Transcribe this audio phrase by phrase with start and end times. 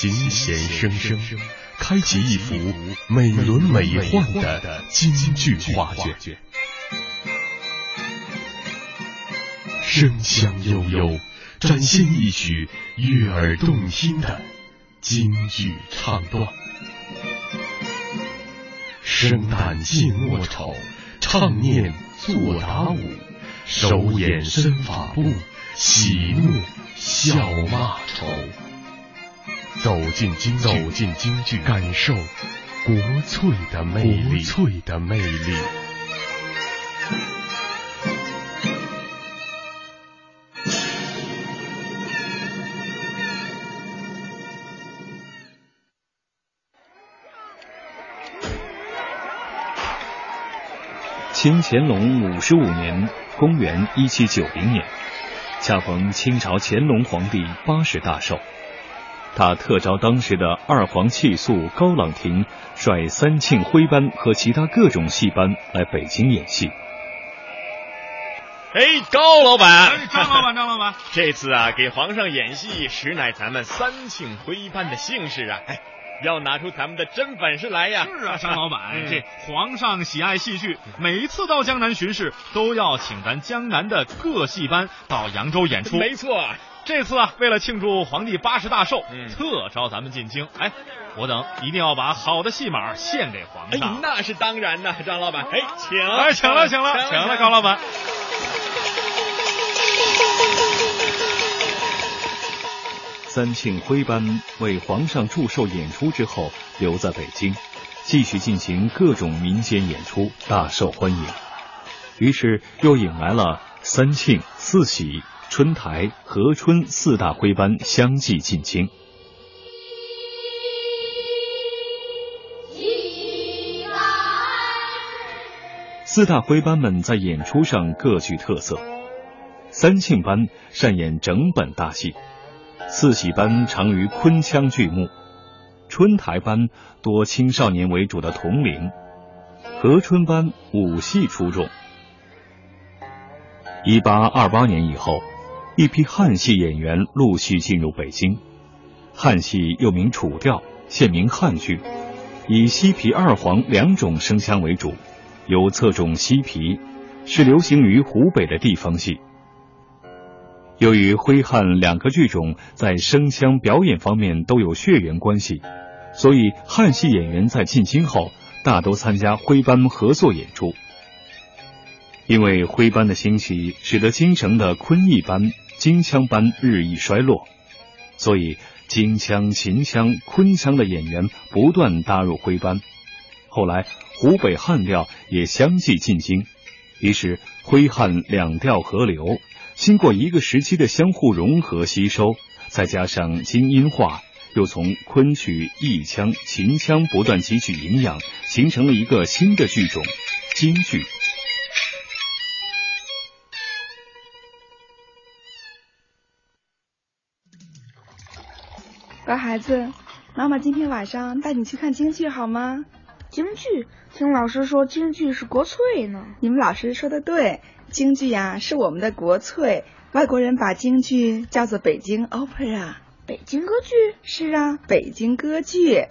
[0.00, 1.18] 琴弦声声，
[1.76, 2.54] 开启一幅
[3.08, 6.38] 美轮美奂的京剧画卷。
[9.82, 11.18] 声香悠悠，
[11.58, 14.40] 展现一曲悦耳动听的
[15.00, 16.46] 京剧唱段。
[19.02, 20.76] 生旦净末丑，
[21.20, 23.00] 唱念做打舞，
[23.66, 25.34] 手眼身法步，
[25.74, 26.62] 喜怒
[26.94, 27.34] 笑
[27.66, 28.67] 骂愁。
[29.82, 32.96] 走进京剧，走进京剧，感受国
[33.26, 35.54] 粹的魅力，国粹的魅力。
[51.32, 54.84] 清乾隆五十五年，公元一七九零年，
[55.60, 58.40] 恰逢清朝乾隆皇帝八十大寿，
[59.38, 62.44] 他特招当时的二黄气素高朗廷
[62.74, 66.72] 率三庆徽班和其他各种戏班来北京演戏。
[68.74, 75.60] 哎，高老板，张老板，张老板， 这次啊，给皇上演戏，实乃咱们三庆徽班的幸事啊！
[75.68, 75.78] 哎。
[76.22, 78.06] 要拿出咱们的真本事来呀！
[78.18, 85.96] 是啊， 张老板，这皇上喜爱戏剧，每一次到江南巡视，都要请咱江南的各戏班到扬州演出。
[85.96, 86.44] 没错，
[86.84, 89.04] 这次啊，为了庆祝皇帝八十大寿，
[89.36, 90.48] 特招咱们进京。
[90.58, 90.72] 哎，
[91.16, 93.94] 我等一定要把好的戏码献给皇上。
[93.94, 95.46] 哎，那是当然的，张老板。
[95.52, 97.78] 哎，请，哎，请了，请了，请了，高老板。
[103.38, 106.50] 三庆徽班为皇上祝寿演出之后，
[106.80, 107.54] 留在北京，
[108.02, 111.24] 继续进行各种民间演出，大受欢迎。
[112.18, 118.88] 于是又引来了三庆、四喜、春台、和春四大徽班相继进京。
[126.04, 128.80] 四大徽班们在演出上各具特色，
[129.70, 132.16] 三庆班擅演整本大戏。
[132.86, 135.08] 四喜班长于昆腔剧目，
[135.88, 136.68] 春台班
[137.02, 138.90] 多青少年为主的童龄，
[139.80, 141.66] 和春班武戏出众。
[143.84, 145.20] 一八二八年以后，
[145.76, 148.38] 一批汉戏演员陆续进入北京。
[149.14, 151.80] 汉戏又名楚调，现名汉剧，
[152.48, 154.94] 以西皮二黄两种声腔为主，
[155.46, 156.78] 有侧重西皮，
[157.24, 159.20] 是流行于湖北的地方戏。
[160.78, 165.60] 由于徽汉两个剧种在声腔表演方面都有血缘关系，
[166.14, 168.30] 所以汉戏演员在进京后
[168.62, 170.74] 大都参加徽班合作演出。
[172.28, 177.48] 因为徽班的兴起，使得京城的昆弋班、京腔班日益衰落，
[178.16, 178.56] 所以
[178.86, 182.80] 京腔、秦腔、昆腔的演员不断搭入徽班。
[183.48, 183.84] 后来
[184.18, 186.44] 湖北汉调也相继进京，
[187.00, 189.38] 于是徽汉两调合流。
[189.78, 192.34] 经过一个时期的相互融合吸收，
[192.66, 194.20] 再加上精英化，
[194.56, 200.02] 又从昆曲、弋腔、秦腔不断汲取营养，形成了一个新的剧种——
[200.56, 201.04] 京剧。
[209.24, 209.92] 乖孩子，
[210.34, 212.84] 妈妈今天晚上带你去看京剧好吗？
[213.30, 213.86] 京剧？
[214.12, 216.26] 听老师说京剧是国粹呢。
[216.40, 217.60] 你们老师说的对。
[217.90, 222.94] 京剧呀是我们的国粹，外国人把京剧叫做北京 opera。
[223.26, 224.14] 北京歌剧？
[224.22, 226.06] 是啊，北京歌剧。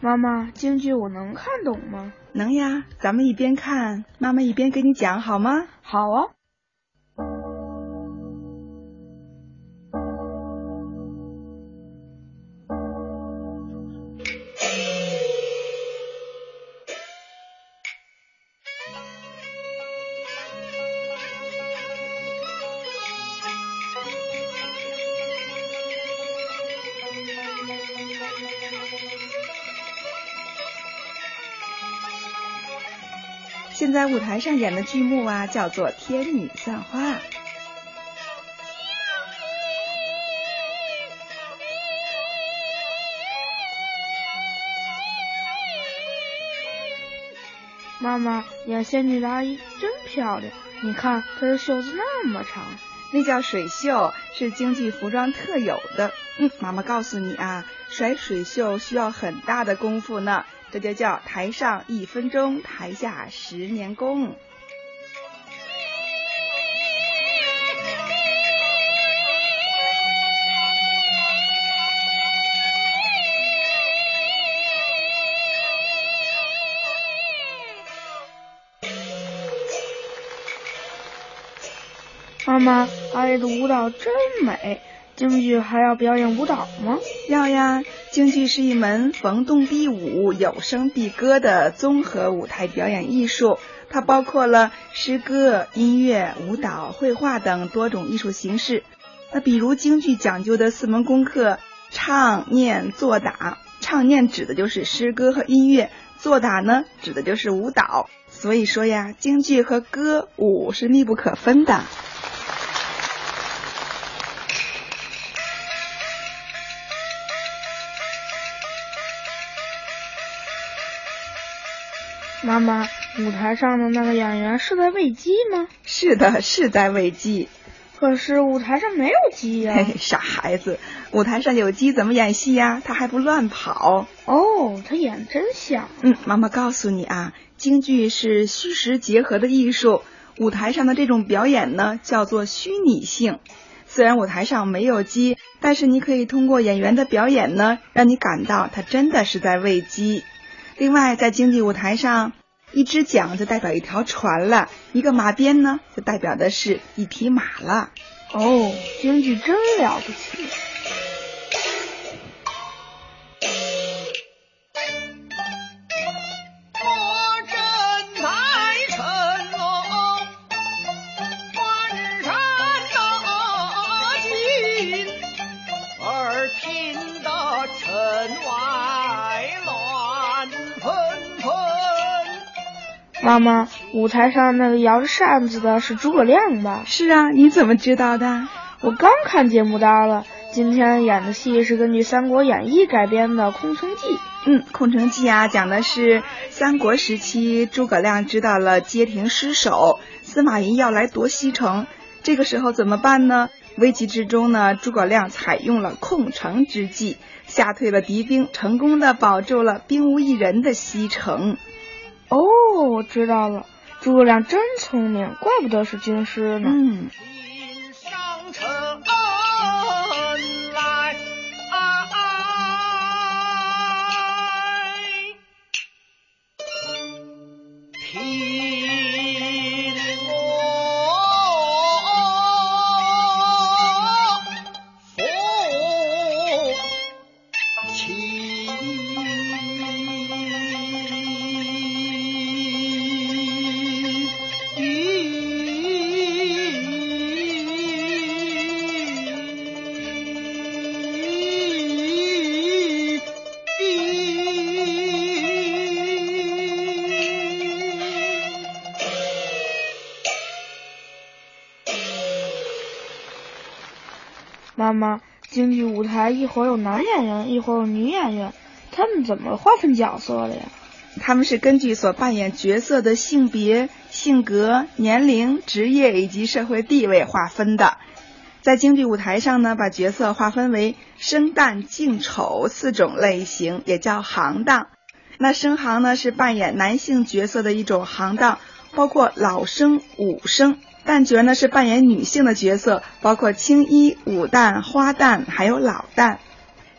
[0.00, 2.12] 妈妈，京剧我能看懂吗？
[2.32, 5.66] 能呀，咱们一边看，妈妈一边给你讲好吗？
[5.82, 6.28] 好啊。
[33.82, 37.00] 现在舞台上演的剧目啊，叫做《天女散花》。
[47.98, 50.52] 妈妈，演仙女的阿姨真漂亮，
[50.84, 52.64] 你看她的袖子那么长，
[53.12, 56.12] 那叫水袖，是京剧服装特有的。
[56.38, 60.44] 嗯，妈妈告诉你啊，甩水袖需要很大的功夫呢。
[60.72, 64.34] 这就叫台上一分钟台下十年功。
[82.46, 84.80] 妈妈阿姨的舞蹈真美
[85.16, 86.98] 京剧还要表演舞蹈吗？
[87.28, 98.82] 要呀京剧是一门逢动必舞、有声必歌的综合舞台表演艺术，它包括了诗歌、音乐、舞蹈、绘画等多种艺术形式。
[99.32, 101.58] 那比如京剧讲究的四门功课：
[101.90, 103.56] 唱、念、做、打。
[103.80, 108.10] 唱念指的就是诗歌和音乐，做打呢指的就是舞蹈。
[108.28, 111.80] 所以说呀，京剧和歌舞是密不可分的。
[122.44, 122.88] 妈妈，
[123.20, 125.68] 舞台上的那个演员是在喂鸡吗？
[125.84, 127.48] 是的，是在喂鸡。
[127.96, 129.74] 可是舞台上没有鸡呀！
[129.76, 130.80] 嘿嘿，傻孩子，
[131.12, 132.82] 舞台上有鸡怎么演戏呀？
[132.84, 134.08] 他还不乱跑。
[134.24, 135.88] 哦，他演真像。
[136.02, 140.02] 嗯，妈妈告诉你啊，京剧是虚实结合的艺术，
[140.38, 143.38] 舞台上的这种表演呢，叫做虚拟性。
[143.86, 150.24] 虽然舞台上没有鸡，但是你可以通过演员的表演呢，让你感到他真的是在喂鸡。
[150.82, 152.32] 另外，在京剧舞台上，
[152.72, 157.90] 一只桨就代表一条船了，一个马鞭呢，就代表的是一匹马了。
[158.32, 160.71] 哦，京剧真了不起。
[183.22, 186.82] 妈妈，舞台上那个摇着扇子的是诸葛亮吧？
[186.86, 188.48] 是啊，你怎么知道的？
[188.80, 190.26] 我刚看节目单了。
[190.52, 194.08] 今天演的戏是根据《三国演义》改编的《空城计》。
[194.44, 201.86] 嗯，《空城计》啊，讲的是三国时期诸葛亮知道了街亭失守，司马懿要来夺西城，
[202.24, 203.50] 这个时候怎么办呢？
[203.78, 211.56] 危急之中呢，诸葛亮采用了空城之计，吓退了敌兵，成功的保住了兵无一人的西城。
[212.32, 213.66] 哦，我知道了，
[214.00, 216.70] 诸葛亮真聪明，怪不得是军师呢。
[216.72, 217.08] 嗯。
[264.74, 268.52] 妈妈，京剧舞台一会儿有男演员，一会儿有女演员，
[268.90, 270.62] 他们怎么划分角色的呀？
[271.20, 277.98] 他们是根据所扮演角色的性别、性格、年龄、职业以及社会地位划分的。
[278.62, 284.86] 在京剧舞台上呢，把角色划分为生旦净丑四种类型，也叫行当。
[285.36, 288.58] 那生行呢是扮演男性角色的一种行当，
[288.94, 290.78] 包括老生、武生。
[291.04, 296.36] 旦角呢是扮演女性的角色，包括青衣、武旦、花旦，还有老旦。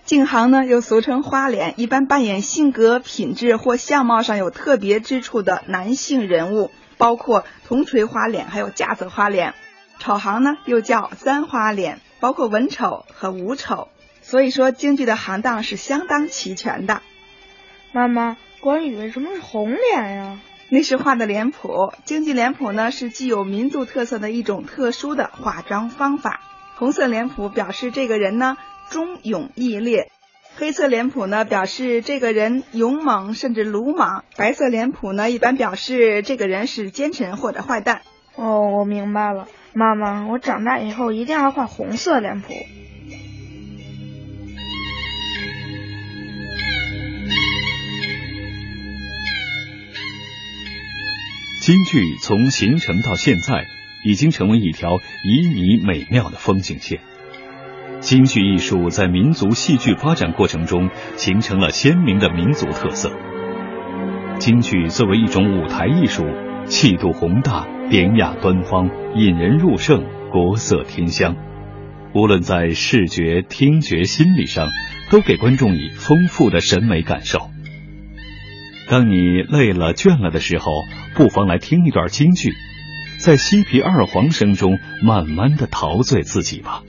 [0.06, 9.54] 净行呢又俗称花脸，一般扮演性格、品质或相貌上有特别之处的男性人物，包括铜锤花脸，还有架子花脸。
[10.00, 13.88] 丑行呢又叫簪花脸，包括文丑和武丑。
[14.22, 17.02] 所以说京剧的行当是相当齐全的。
[17.94, 20.40] 妈妈，关羽为什么是红脸呀？
[20.70, 26.42] 那是画的脸谱，京剧脸谱呢是具有民族特色的一种特殊的化妆方法。
[26.76, 28.58] 红色脸谱表示这个人呢
[28.90, 30.12] 忠勇义烈，
[30.56, 38.02] 黑色脸谱呢表示这个人勇猛甚至鲁莽，白色脸谱呢一般表示这个人是奸臣或者坏蛋。
[38.36, 42.54] 哦，我明白了，妈妈，我长大以后一定要画红色脸谱。
[51.66, 53.68] 京剧从形成到现在，
[54.04, 55.02] 已经成为一条旖
[55.54, 57.00] 旎美妙的风景线。
[58.02, 63.14] 京剧艺术在民族戏剧发展过程中形成了鲜明的民族特色。
[64.40, 66.26] 京剧作为一种舞台艺术，
[66.66, 70.04] 气度宏大、典雅端方、引人入胜、
[70.34, 71.38] 国色天香，
[72.14, 74.68] 无论在视觉、听觉、心理上，
[75.10, 77.53] 都给观众以丰富的审美感受。
[78.90, 80.72] 当你累了、倦了的时候，
[81.16, 82.54] 不妨来听一段京剧，
[83.20, 86.84] 在西皮二黄声中慢慢的陶醉自己吧。